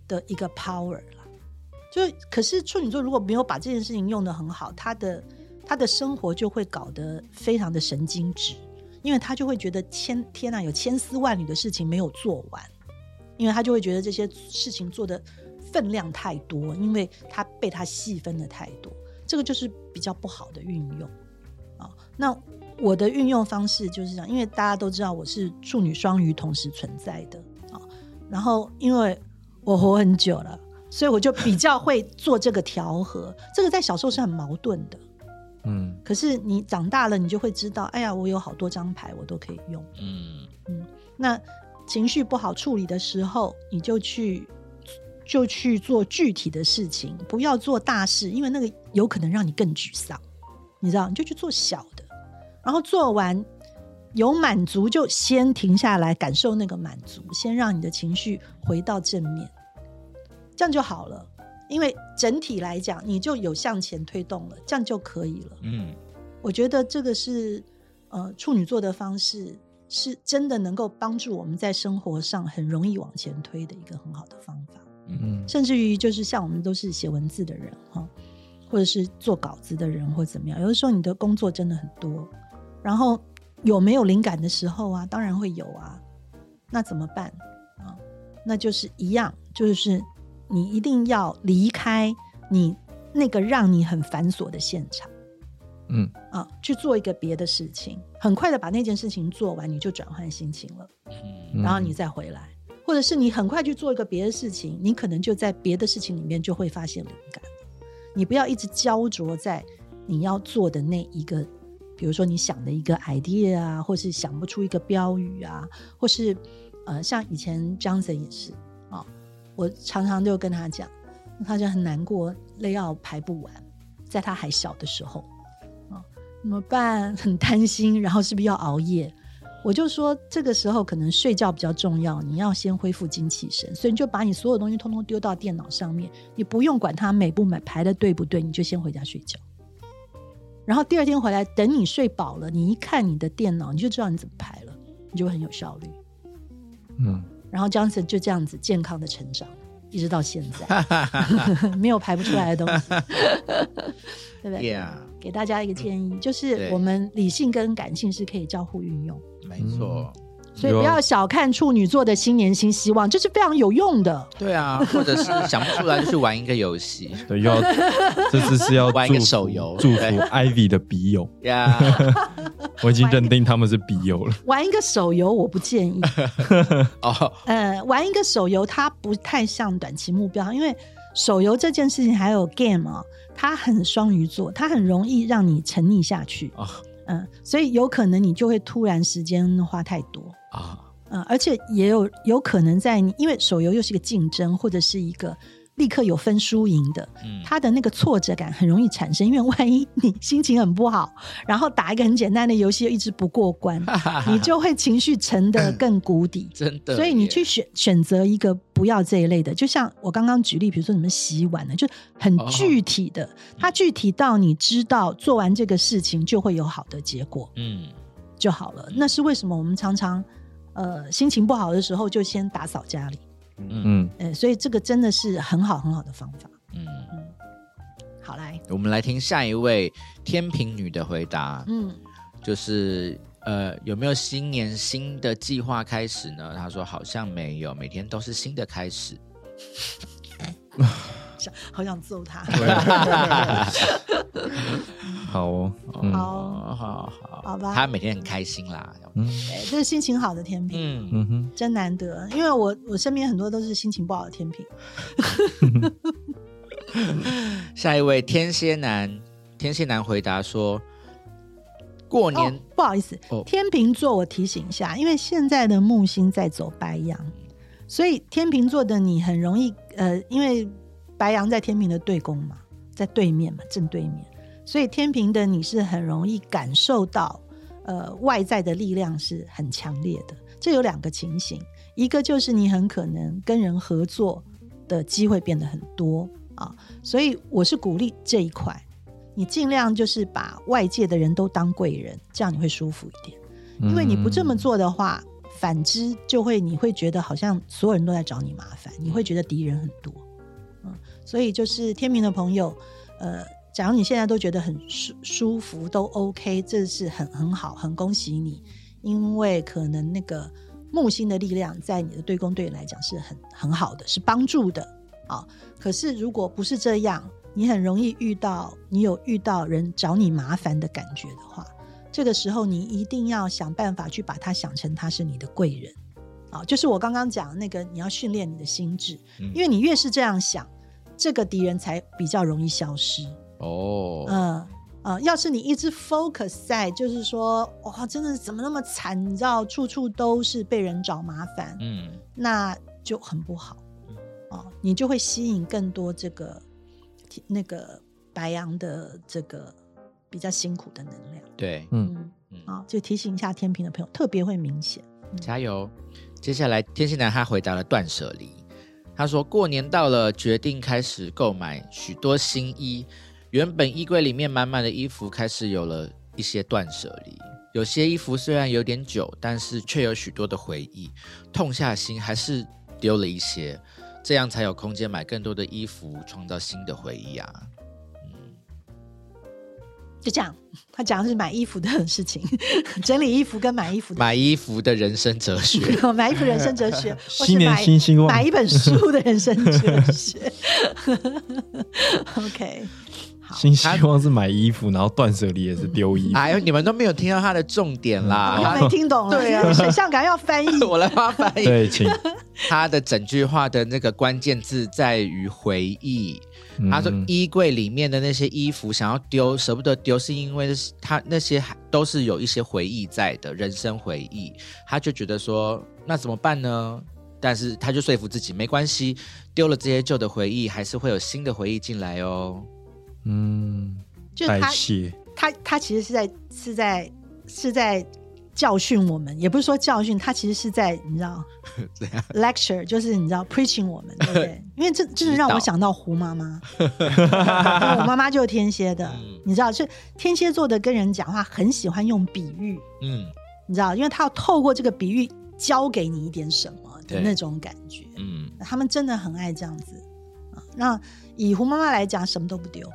[0.09, 1.20] 的一个 power 了。
[1.90, 5.22] 就可是处女座如果没有把这件事情用的很好，他的
[5.66, 8.55] 他的生活就会搞得非常的神经质，
[9.03, 12.62] 因为他就会觉得千天呐，有千丝万缕的事情没有做完，
[13.37, 15.20] 因为他就会觉得这些事情做的
[15.72, 18.92] 分量太多，因为他被他细分的太多，
[19.26, 21.09] 这个就是比较不好的运用
[21.76, 21.90] 啊。
[22.16, 22.37] 那
[22.79, 27.38] 我的运用方式就是这样，因为大家都知道我是处女双鱼同时存在的
[27.72, 27.81] 啊，
[28.31, 29.18] 然后因为
[29.62, 30.59] 我活很久了，
[30.90, 34.98] 所以我就比较会做这个调和， 这个在小时候是很矛盾的。
[35.64, 39.85] 嗯，可是你长大了，你就会知道，哎呀，我有好多张牌，我都可以用。
[40.00, 41.38] 嗯嗯，那
[41.87, 44.48] 情绪不好处理的时候，你就去
[45.26, 50.18] 就去做具体的事情，不要做大事，因为那个有可能让你更沮丧。
[50.81, 52.03] 你知道，你就去做小的，
[52.64, 53.44] 然后做完
[54.14, 59.46] 有满足，就先停下来感受那个满足，先让你的情绪回到正面，
[60.61, 61.27] 这样就好了。
[61.70, 65.57] 因为整体来讲，你就有向前推动了，这样就可以了。
[65.62, 65.94] 嗯，
[66.42, 67.64] 我觉得这个是
[68.11, 74.75] 呃处女座的方式，是真的能够帮助我们在生活上很容易往前推的一个很好的方法。
[75.09, 78.07] 嗯，甚至于就是像我们都是写文字的人哈，
[78.68, 82.29] 或者是做稿子的人或怎么样，有的时候你的工作真的很多，
[82.83, 83.18] 然后
[83.62, 85.07] 有没有灵感的时候啊？
[85.07, 85.99] 当然会有啊。
[86.70, 87.33] 那怎么办
[87.79, 87.96] 啊？
[88.44, 90.03] 那就是一样，就是。
[90.51, 92.15] 你一定要离开
[92.51, 92.75] 你
[93.13, 95.09] 那个让你很繁琐的现场，
[95.89, 100.89] 嗯啊，去做一个别的事情，很快的把那件事情做完，你就转换心情了，
[101.55, 102.49] 嗯，然后你再回来，
[102.85, 107.43] 或者是你很快去做一个别的事情，你可能就在别的事情里面就会发现灵感。
[108.15, 109.65] 你不要一直焦灼在
[110.07, 111.47] 你要做的那一个，
[111.97, 116.37] 比如说你想的一个 idea 啊，或是想不出一个标语啊，或是
[116.87, 118.53] 呃，像以前 Johnson 也是。
[119.61, 120.88] 我常常就跟他讲，
[121.44, 123.53] 他就很难过，累要排不完，
[124.09, 125.23] 在他还小的时候，
[125.90, 126.01] 啊，
[126.40, 127.14] 怎么办？
[127.14, 129.12] 很担心，然后是不是要熬夜？
[129.62, 139.38] 我就说这个时候可能睡觉比较重要，你要先恢复精气神，所以你就把你所有东西通通丢到电脑上面，你不用管它美不美，排的对不对，你就先回家睡觉。
[140.64, 144.73] 然后第二天回来，等你睡饱了，你一看你的电脑，你就知道你怎么排了，
[145.12, 145.90] 你就会很有效率。
[146.96, 147.23] 嗯。
[147.51, 149.49] 然后 Johnson 就这样子健康的成长，
[149.91, 150.67] 一直到现在，
[151.77, 152.89] 没有排不出来的东西，
[154.43, 154.61] 对不对？
[155.21, 160.11] 给大家一个建议，就是我们理性跟感性是可以交互运用，没错。
[160.55, 164.29] 所以不要小看处女座的新年新希望，这是非常有用的。
[164.39, 167.11] 对啊，或者是想不出来就去玩一个游戏。
[167.27, 167.61] 对，要
[168.31, 171.29] 这次是要玩一个手游，祝福 Ivy 的笔友。
[171.43, 171.79] 呀，
[172.83, 174.35] 我已经认定他们是笔友了。
[174.45, 176.01] 玩一个手游我不建议。
[177.01, 180.77] 哦，呃，玩一个手游它不太像短期目标，因为
[181.15, 183.03] 手游这件事情还有 game 啊，
[183.35, 186.53] 它很双鱼座，它很容易让你沉溺下去。
[187.11, 190.23] 嗯，所以有可能你就会突然时间花太多。
[190.53, 190.79] 啊，
[191.11, 195.37] 嗯，而且也有有可能在你，因为手游又是一个竞争，或者是一个
[195.77, 201.11] 立刻有分输赢的，嗯，他的那个挫折感很容易产生，因为万一你心情很不好，
[201.47, 203.83] 然后打一个很简单的游戏又一直不过关，
[204.29, 206.95] 你就会情绪沉得更谷底， 真的。
[206.97, 211.87] 所以你去选选择一个不要这一类的，就像我刚刚举例，比如说你们洗碗的，就
[212.19, 213.29] 很具体的，
[213.59, 217.87] 它具体到你知道做完这个事情就会有好的结果，嗯，
[218.37, 218.87] 就好了。
[218.95, 220.23] 那是为什么我们常常。
[220.73, 223.19] 呃，心情不好的时候就先打扫家里，
[223.68, 224.11] 嗯。
[224.18, 226.87] 嗯，所以这个真的是很好很好的方法，嗯。
[227.12, 227.29] 嗯。
[228.23, 229.92] 好来，我们来听下一位
[230.25, 231.92] 天平女的回答，嗯，
[232.44, 236.55] 就是呃，有没有新年新的计划开始呢？
[236.55, 239.16] 她说好像没有，每天都是新的开始。
[241.72, 242.42] 好想揍他。
[245.31, 245.72] 好哦，
[246.12, 247.72] 好，好，好，好吧。
[247.72, 248.92] 他每天很开心啦。
[249.14, 249.24] 嗯，
[249.70, 252.29] 这是心情好的天平，嗯哼，真难得。
[252.35, 254.66] 因为我我身边很多都是心情不好的天平。
[257.76, 259.20] 下一位天蝎男，
[259.57, 260.83] 天蝎男回答说
[262.09, 267.16] ：“过年不好意思，天秤座，我提醒一下，因为现在的木星在走白羊，
[267.87, 270.68] 所以天秤座的你很容易呃，因为。”
[271.21, 272.57] 白羊在天平的对宫嘛，
[272.95, 274.25] 在对面嘛，正对面，
[274.65, 277.39] 所以天平的你是很容易感受到，
[277.85, 280.35] 呃，外在的力量是很强烈的。
[280.59, 281.61] 这有两个情形，
[281.95, 284.43] 一个就是你很可能跟人合作
[284.89, 288.75] 的机会变得很多啊，所以我是鼓励这一块，
[289.35, 293.39] 你尽量就是把外界的人都当贵人，这样你会舒服一点。
[293.83, 295.23] 因为你不这么做的话，
[295.59, 300.11] 反之就会你会觉得好像所有人都在找你麻烦，你会觉得敌人很多。
[301.25, 302.77] 所以就是天平的朋友，
[303.19, 308.62] 呃，假如你现在都觉得很舒舒服，都 OK，这是很很好，很恭喜你，
[309.03, 310.51] 因为可能那个
[310.90, 314.83] 木星的力量在你的对宫对你来讲是很很好的，是帮助的
[315.29, 315.47] 啊。
[315.79, 317.23] 可是如果不是这样，
[317.55, 321.64] 你很容易遇到你有遇到人找你麻烦的感觉的话，
[322.11, 325.93] 这个时候你一定要想办法去把他想成他是你的贵人
[326.51, 326.65] 啊。
[326.65, 330.67] 就是我刚刚讲那个，你要训练你的心智，因为你越是这样想，
[331.17, 333.25] 这个敌人才比较容易消失。
[333.59, 334.67] 哦，嗯。
[335.03, 339.19] 啊，要是你一直 focus 在，就是说，哇，真的怎么那么惨？
[339.25, 343.79] 你知道，处处都是被人找麻烦，嗯，那就很不好，
[344.51, 346.61] 哦，你就会吸引更多这个
[347.47, 347.99] 那个
[348.35, 349.75] 白羊的这个
[350.29, 351.43] 比较辛苦的能量。
[351.57, 355.03] 对，嗯嗯，好，就提醒一下天平的朋友，特别会明显。
[355.41, 355.89] 加油！
[356.40, 358.48] 接下来，天蝎男他回答了断舍离，
[359.14, 363.05] 他说过年到了，决定开始购买许多新衣。
[363.50, 367.37] 原本衣柜里面满满的衣服，开始有了一些断舍离。
[367.74, 371.11] 有些衣服虽然有点久，但是却有许多的回忆，
[371.53, 372.66] 痛下心还是
[372.98, 373.79] 丢了一些，
[374.24, 377.53] 这样才有空间买更多的衣服，创造新的回忆啊。
[380.21, 380.55] 就这样，
[380.93, 382.43] 他讲的是买衣服的事情，
[383.03, 385.81] 整理衣服跟买衣服，买衣服的人生哲学，
[386.13, 390.53] 买衣服人生哲学，新年新希望，买一本书的人生哲学。
[392.37, 392.87] OK。
[393.55, 396.39] 新希望是买衣服，然后断舍离也是丢衣服。
[396.39, 398.57] 哎呦，你们都没有听到他的重点啦！
[398.61, 399.39] 我没听懂了。
[399.39, 401.65] 对啊，想象感要翻译， 我来帮翻译。
[401.65, 402.09] 对，请。
[402.69, 406.41] 他的整句话的那个关键字在于回忆。
[406.91, 414.53] 他说衣柜里面的那些衣服想要丢，舍不得丢，是因为他那些都是有一些回忆在的，人生回忆。
[414.87, 417.01] 他就觉得说，那怎么办呢？
[417.39, 419.17] 但是他就说服自己，没关系，
[419.55, 422.63] 丢了这些旧的回忆，还是会有新的回忆进来哦。
[423.25, 423.97] 嗯，
[424.35, 424.71] 就是他，
[425.37, 427.13] 他他其实是在是在
[427.47, 428.05] 是在
[428.55, 431.43] 教训我们，也不是说教训他，其实是在你知道，
[432.35, 434.63] lecture 就是你知道 preaching 我们，对不对？
[434.77, 439.11] 因为这就是让我想到胡妈妈， 我妈妈就是天蝎的，
[439.45, 439.87] 你知道，就
[440.19, 443.25] 天蝎座的跟人讲话很喜欢用比喻，嗯，
[443.67, 449.95] 你知道，因为他要透过这个比喻教给你一点什么的那种感觉，嗯，他们真的很爱这样子。
[450.55, 450.63] 啊。
[450.77, 451.01] 那
[451.37, 452.91] 以胡妈妈来讲，什么都不丢。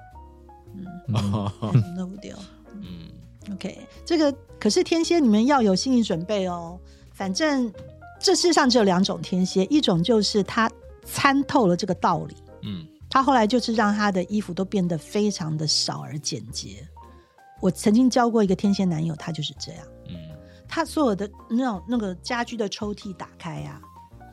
[0.78, 2.38] 嗯，什么都不掉。
[2.74, 3.10] 嗯
[3.54, 6.80] ，OK，这个可是天蝎，你们要有心理准备哦。
[7.14, 7.72] 反正
[8.20, 10.70] 这世上只有两种天蝎，一种就是他
[11.06, 16.86] 参透了这个道理，嗯，他后来就是让他的衣服都变得非常的少而简洁。
[17.62, 20.16] 我曾经交过一个天蝎男友，他就是这样，嗯，
[20.68, 23.82] 他所有的那种那个家居的抽屉打开呀，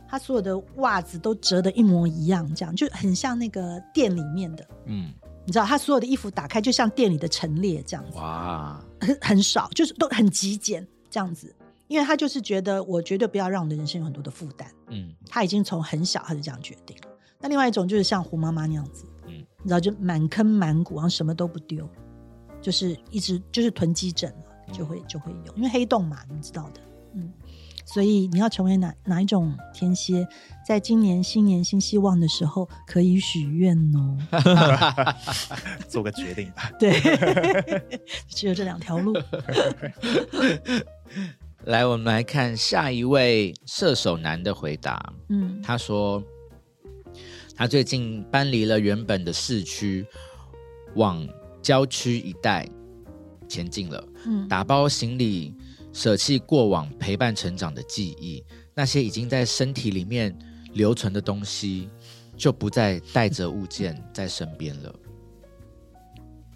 [0.09, 5.13] 他所有的袜子都折的一模一样，这样就很像那个店里面的，嗯。
[5.45, 11.55] 你知道他所有的衣服打开就像店里的陈列这样子，哇，很很少，就是都很极简这样子，
[11.89, 17.09] 因为他就是觉得我绝对不要让我的人生有很多的负担，嗯，他已经从很小他就这样决定了。
[17.41, 21.89] 那另外一种就是像胡妈妈那样子，嗯，你知道就满坑满谷，然后什么都不丢，
[22.61, 26.81] 就是一直就是囤积症了，就会就会有，因为黑洞嘛，你知道的，
[27.15, 27.33] 嗯。
[27.93, 30.27] 所以你要成为哪哪一种天蝎，
[30.67, 34.17] 在今年新年新希望的时候可以许愿哦，
[35.89, 36.73] 做个决定吧。
[36.81, 36.93] 对，
[38.29, 39.13] 只有这两条路。
[41.67, 45.13] 来，我们来看下一位射手男的回答。
[45.29, 46.23] 嗯，他说
[47.55, 50.07] 他最近搬离了原本的市区，
[50.95, 51.29] 往
[51.61, 52.67] 郊区一带
[53.47, 54.03] 前进了。
[54.27, 55.55] 嗯，打包行李。
[55.93, 60.37] 舍弃过往陪伴成长的记忆，那些已经在身体里面
[60.73, 61.89] 留存的东西，
[62.37, 64.95] 就不再带着物件在身边了。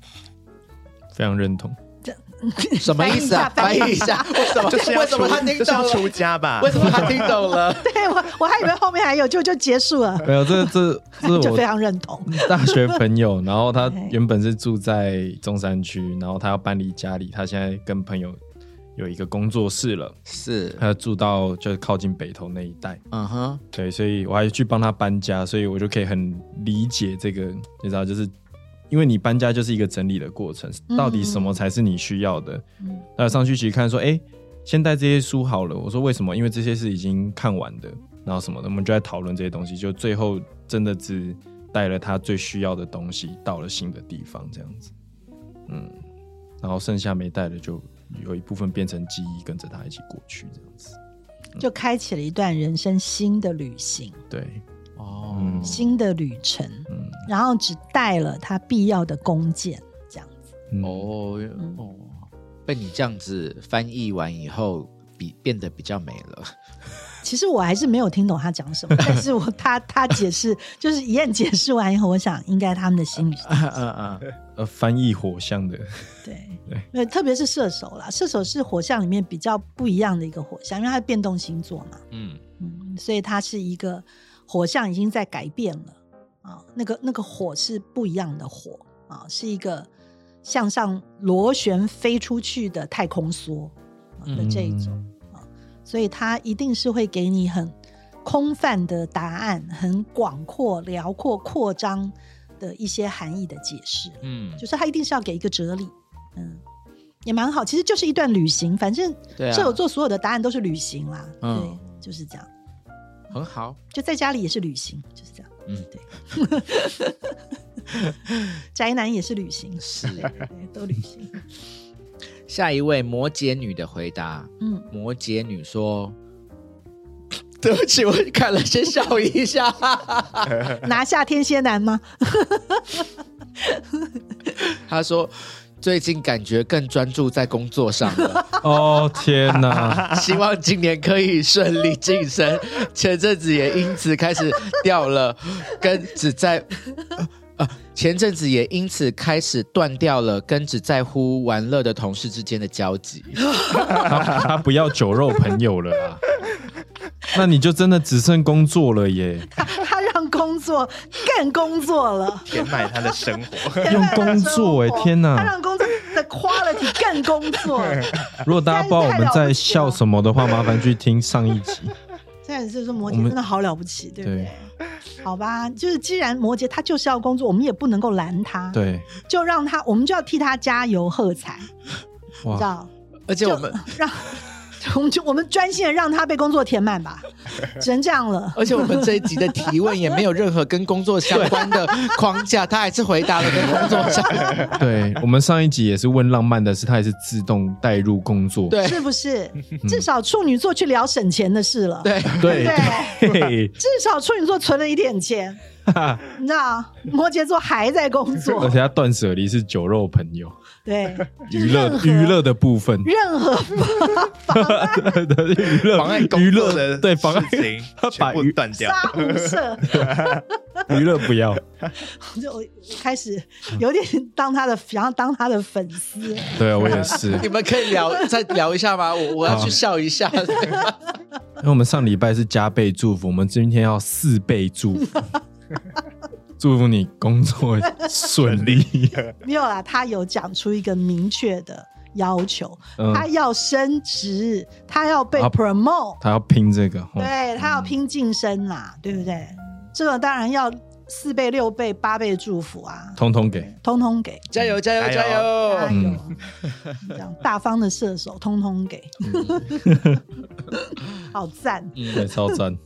[1.14, 1.74] 非常认同。
[2.02, 2.14] 这
[2.76, 3.50] 什么意思啊？
[3.56, 4.68] 翻译一下，为什么？
[5.00, 5.88] 为什么他听懂了？
[5.90, 6.60] 出家吧？
[6.62, 7.72] 为什么他听懂了？
[7.82, 10.18] 对我，我还以为后面还有，就就结束了。
[10.26, 12.22] 没有，这这这我非常认同。
[12.46, 18.34] 大学朋友，然后他原本是住在中山区，然后他要搬离家里，他现在跟朋友。
[18.96, 26.34] 有一个工作室了，是他住到就是靠近北投那一带，嗯哼，对，所以我还去帮他搬家，所以我就可以很
[26.64, 27.44] 理解这个，
[27.82, 28.26] 你知道，就是
[28.88, 32.62] 因为你搬家就是一个整理的过程，到底什么才是你需要的？
[33.18, 34.18] 那上去其实看说，哎，
[34.64, 35.76] 先带这些书好了。
[35.76, 36.34] 我说为什么？
[36.34, 37.92] 因为这些是已经看完的，
[38.24, 41.36] 然后什么的，我们就在讨论这些东西，就最后真的只
[41.70, 44.90] 带了他最需要的东西到了新的地方，这样子，
[45.68, 45.86] 嗯，
[46.62, 47.78] 然后剩下没带的就。
[48.22, 50.96] 有一部分变成记忆，跟着他一起过去，这样子，
[51.58, 54.12] 就开启了一段人生新的旅行。
[54.28, 54.46] 对，
[54.96, 56.66] 哦，新的旅程。
[56.90, 60.54] 嗯，然后只带了他必要的弓箭，这样子。
[60.82, 61.38] 哦
[61.76, 61.94] 哦，
[62.64, 66.44] 被你这样子翻译完以后，比变得比较美了。
[67.22, 74.20] 其实我还是没有听懂他讲什么，但是我他他解释 就是一燕解释完以后，我想应该他们的心里， 嗯嗯，
[74.56, 75.76] 呃，翻译火象的，
[76.24, 76.48] 对。
[76.92, 82.38] 对，特别是射手啦，射手是火象里面比较不一样的一个火象，因为它是变动星座嘛，嗯。
[82.60, 84.02] 嗯，所以它是一个
[84.46, 85.92] 火象已经在改变了
[86.42, 89.84] 啊，那个那个火是不一样的火啊，是一个
[90.42, 93.68] 向上螺旋飞出去的太空梭
[94.24, 95.04] 的这一种。
[95.84, 97.72] 所以它一定是会给你很
[98.24, 102.12] 空泛的答案，很广阔、辽阔、扩张
[102.58, 104.10] 的一些含义的解释。
[104.22, 105.88] 嗯，就是它一定是要给一个哲理。
[106.34, 106.56] 嗯，
[107.24, 108.76] 也蛮好，其实就是一段旅行。
[108.76, 111.24] 反正射手座所有的答案都是旅行啦。
[111.40, 112.44] 对，就是这样。
[113.30, 115.52] 很好，就在家里也是旅行，就是这样。
[115.68, 116.00] 嗯，对。
[118.74, 120.08] 宅男也是旅行，是，
[120.72, 121.30] 都旅行。
[122.46, 126.12] 下一位摩羯女的回答，嗯，摩羯女说
[127.60, 129.74] ：“对不起，我看了先笑一下，
[130.86, 132.00] 拿下天蝎男吗？”
[134.88, 135.28] 他说
[135.80, 140.14] ：“最近感觉更专注在工作上了。”哦天哪！
[140.14, 142.58] 希望今年可以顺利晋升。
[142.94, 144.50] 前阵子也因此开始
[144.84, 145.36] 掉了，
[145.80, 146.64] 跟只在。
[147.56, 153.24] 啊，前阵子也因此开始断掉了跟只在乎玩乐的同事之间的交集。
[153.72, 156.18] 他他不要酒肉朋友了啊，
[157.36, 159.40] 那你就真的只剩工作了耶。
[159.56, 160.88] 他让工作
[161.38, 165.36] 更工作了，填满他的生活， 用工作哎，天哪！
[165.36, 167.82] 他让工作的 quality 更工作。
[168.44, 171.80] 如果大家不知道我们在笑什么的话，麻烦去听上一集。
[172.42, 174.48] 现在是说摩羯真的好了不起，对不对？
[175.24, 181.58] 好吧，就是既然摩羯他就是要工作，我们也不能够拦他，对，就让他，我们就要替他加油喝彩，
[182.44, 182.88] 你知道？
[183.26, 184.08] 而且我们让。
[184.94, 187.20] 我们就我们专心的让他被工作填满吧，
[187.80, 188.52] 只能这样了。
[188.56, 194.68] 而且我们这一集的提问也没有任何跟工作相关的框架，他还是回答了跟工作相关。
[194.78, 199.50] 对我们上一集也是问浪漫的事，他也是自动带入工作，对，是不是？
[199.88, 202.22] 至少处女座去聊省钱的事了，对。
[202.40, 202.66] 对。
[203.18, 205.58] 对，至少处女座存了一点钱，
[206.38, 206.84] 你知道？
[207.04, 210.50] 摩羯座还在工作，而且他断舍离是酒肉朋友。
[210.86, 211.16] 对，
[211.50, 213.56] 娱乐娱乐的部分，任何
[214.46, 217.42] 妨碍的娱乐妨碍娱乐的对妨碍
[217.96, 219.76] 他把鱼断掉，杀无赦，
[220.96, 221.56] 娱乐不要。
[222.40, 222.62] 就我
[223.02, 223.42] 开始
[223.80, 224.04] 有点
[224.36, 226.36] 当他的，想要当他的粉丝。
[226.56, 227.36] 对我也是。
[227.42, 229.12] 你们可以聊再聊一下吗？
[229.12, 230.30] 我我要去笑一下。
[231.56, 235.20] 因为我们上礼拜是加倍祝福，我们今天要四倍祝福。
[236.66, 237.78] 祝福你工作
[238.10, 238.84] 顺利。
[239.46, 241.80] 没有啦，他有讲出一个明确的
[242.14, 242.76] 要求，
[243.14, 249.46] 他要升职，他要被 promote，他要拼这个，对他要拼晋升啦，对不对？
[249.94, 250.68] 这个当然要
[251.06, 255.88] 四倍、六倍、八倍祝福啊，通通给，通通给，加油，加油，加油！
[255.92, 256.36] 嗯，
[257.10, 259.00] 这样大方的射手，通通给，
[261.32, 262.76] 好赞，对，超赞。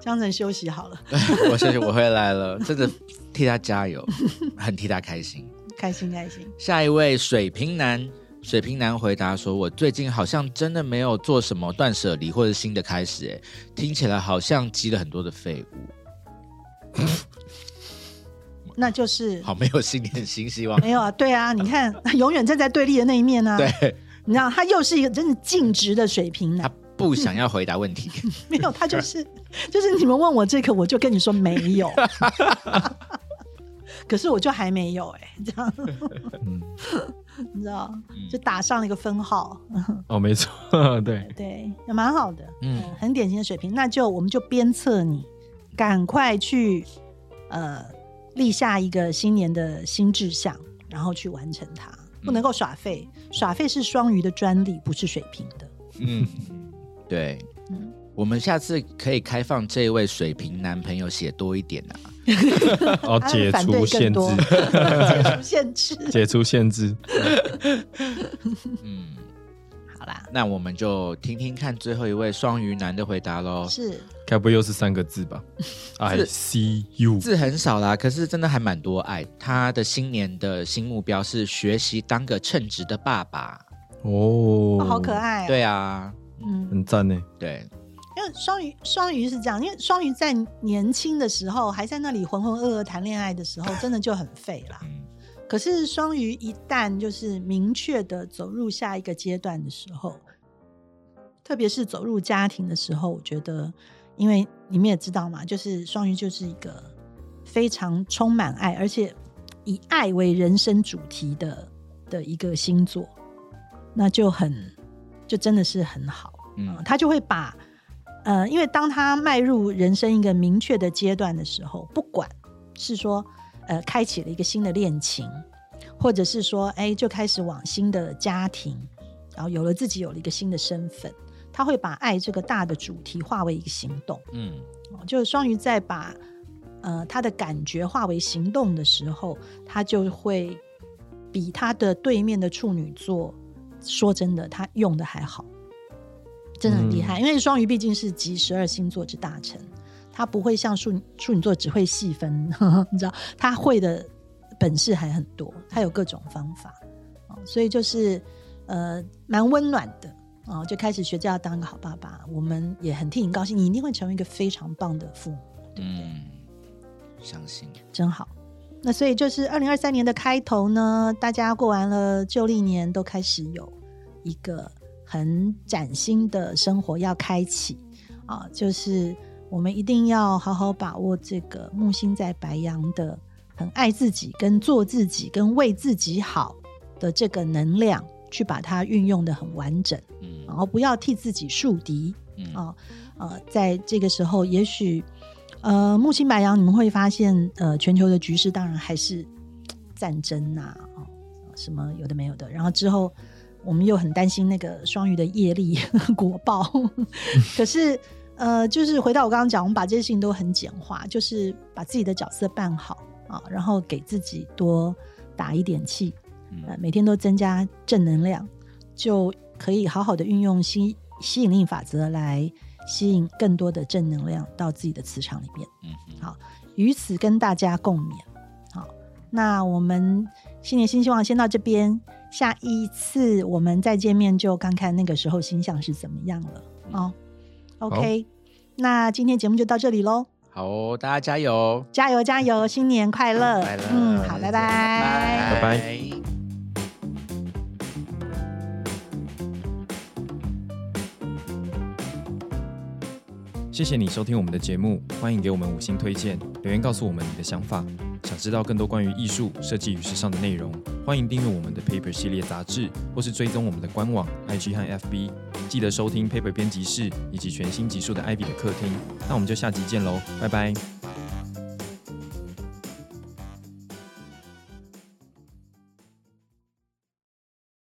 [0.00, 1.00] 江晨休息好了，
[1.52, 2.88] 我休息，我回来了，真的
[3.32, 4.04] 替他加油，
[4.56, 5.46] 很替他开心，
[5.76, 6.46] 开心开心。
[6.58, 8.08] 下一位水瓶男，
[8.42, 13.40] 水瓶男回答说：“我最近好像真的没有做什么断舍离或者新的开始，哎，
[13.74, 15.76] 听起来好像积了很多的废物。
[18.76, 21.10] ”那就是好没有新年新希望，没有啊？
[21.10, 23.58] 对啊，你看永远站在对立的那一面呢。
[23.58, 23.94] 对，
[24.24, 26.66] 你知道他又是一个真的尽职的水平男。
[26.66, 28.10] 他不想要回答问题，
[28.48, 29.26] 没有，他就是
[29.70, 31.90] 就是你们问我这个，我就跟你说没有，
[34.06, 35.72] 可是我就还没有哎，这样，
[37.54, 37.92] 你知道，
[38.30, 39.60] 就打上了一个分号。
[40.08, 40.50] 哦，没错，
[41.02, 41.28] 对。
[41.36, 43.74] 对，也蛮好的，嗯，很典型的水平。
[43.74, 45.24] 那就我们就鞭策你，
[45.76, 46.84] 赶快去
[47.48, 47.84] 呃
[48.34, 50.56] 立下一个新年的新志向，
[50.88, 51.90] 然后去完成它，
[52.24, 56.26] 不能够耍废，耍废是双鱼的专利，不是水平的，嗯。
[57.08, 57.38] 对，
[58.14, 61.94] 我们下次可以开放这位水瓶男朋友写多一点啊！
[63.02, 66.96] 哦，解除限制，解除限制， 解除限制。
[68.82, 69.06] 嗯，
[69.98, 73.66] 好啦，那我们就听听看最后一位双鱼男的回答喽。
[73.68, 75.42] 是，该不会又是三个字吧？
[75.98, 79.26] I see you，字很少啦，可是真的还蛮多爱。
[79.38, 83.58] 他的新年的新目标是学习当个称职的爸爸。
[84.02, 85.46] 哦，好可爱。
[85.46, 86.12] 对啊。
[86.42, 87.20] 嗯，很赞呢。
[87.38, 87.68] 对，
[88.20, 94.80] 因为双鱼，双鱼是这样，因为双鱼在年轻的时候，还在那里浑浑噩噩谈恋爱的时候，真的就很废啦。
[95.48, 100.16] 可是双鱼一旦就是明确的走入下一个阶段的时候，
[101.42, 103.72] 特别是走入家庭的时候，我觉得，
[104.16, 106.84] 因为你们也知道嘛，就是双鱼就是一个
[107.44, 109.14] 非常充满爱，而且
[109.64, 111.68] 以爱为人生主题的
[112.10, 113.08] 的一个星座，
[113.94, 114.54] 那就很
[115.26, 117.56] 就真的是很好，嗯，他就会把，
[118.24, 122.28] 呃，因为当他迈入人生一个明确的阶段的时候，不管
[122.74, 123.24] 是说。
[123.68, 125.30] 呃，开启了一个新的恋情，
[125.96, 128.76] 或者是说，哎，就开始往新的家庭，
[129.36, 131.12] 然后有了自己有了一个新的身份，
[131.52, 134.20] 他会把爱这个大的主题化为一个行动。
[134.32, 134.54] 嗯，
[135.06, 136.12] 就是双鱼在把
[136.80, 140.58] 呃他的感觉化为行动的时候，他就会
[141.30, 143.32] 比他的对面的处女座，
[143.80, 145.44] 说真的，他用的还好，
[146.60, 147.18] 真的很厉害。
[147.18, 149.58] 因为双鱼毕竟是集十二星座之大成。
[150.12, 152.52] 他不会像处处女座只会细分，
[152.92, 154.04] 你知道，他会的
[154.58, 156.74] 本事还很多，他有各种方法
[157.46, 158.20] 所以就是
[158.66, 160.14] 呃蛮温暖的
[160.46, 165.38] 啊，就开始学着要当一个好爸爸，我们也很替你高兴，你一定会成为一个非常棒的父母，
[165.74, 167.24] 对不对？
[167.24, 168.28] 相信真好。
[168.82, 173.72] 那所以就是二零二三年的开头呢，大家过完了旧历年，都开始有
[174.24, 174.70] 一个
[175.10, 177.76] 很崭新的生活要开启。
[178.26, 179.16] 啊，就是。
[179.50, 183.18] 我们一定要好好把握这个木星在白羊的
[183.56, 186.54] 很爱自己、跟做自己、跟为自己好
[187.00, 188.00] 的这个能量，
[188.30, 192.54] 去把它运用的很完整，嗯，然后不要替自己树敌，嗯。
[192.54, 192.72] 啊
[193.18, 195.02] 呃，在这个时候，也许
[195.62, 199.26] 呃木星白羊，你们会发现，呃，全球的局势当然还是
[199.96, 201.02] 战争呐，啊
[201.56, 203.12] 什么有的没有的，然后之后
[203.64, 205.78] 我们又很担心那个双鱼的业力
[206.16, 206.70] 果报，
[207.56, 207.98] 可是。
[208.36, 212.96] 呃，就是回到我刚刚讲，我们把这些事情都很简化，就是把自己的角色办好
[213.28, 214.96] 啊，然后给自己多
[215.36, 216.14] 打一点气，
[216.66, 218.48] 呃，每天都增加正能量，
[218.94, 222.50] 就可以好好的运用吸吸引力法则来
[222.86, 225.68] 吸引更多的正能量到自己的磁场里面。
[225.84, 226.34] 嗯，好，
[226.76, 228.14] 于此跟大家共勉。
[228.72, 228.88] 好，
[229.28, 230.26] 那我们
[230.62, 232.00] 新年新希望先到这边，
[232.30, 236.62] 下一次我们再见面就看看那个时候星象是怎么样了
[236.92, 237.12] 哦。
[237.78, 238.26] OK，
[238.76, 240.26] 那今天节目就到这里喽。
[240.52, 242.66] 好哦，大家加油，加油，加油！
[242.68, 243.62] 新年快乐！
[243.92, 245.80] 嗯，好，拜拜，拜拜。
[253.72, 257.84] 谢谢你收听我们的节目，欢迎给我们五星推荐，留言告诉我们你的想法。
[258.24, 260.72] 想知道更多关于艺术设计与时尚的内容，
[261.04, 265.30] 欢迎订阅我们的 Paper 系列杂志，或是追踪我们的官网、IG 和 FB。
[265.68, 268.92] 记得收听 Paper 编辑室以及全新集数的 Ivy 的客厅。
[269.28, 270.72] 那我们就下集见喽，拜拜。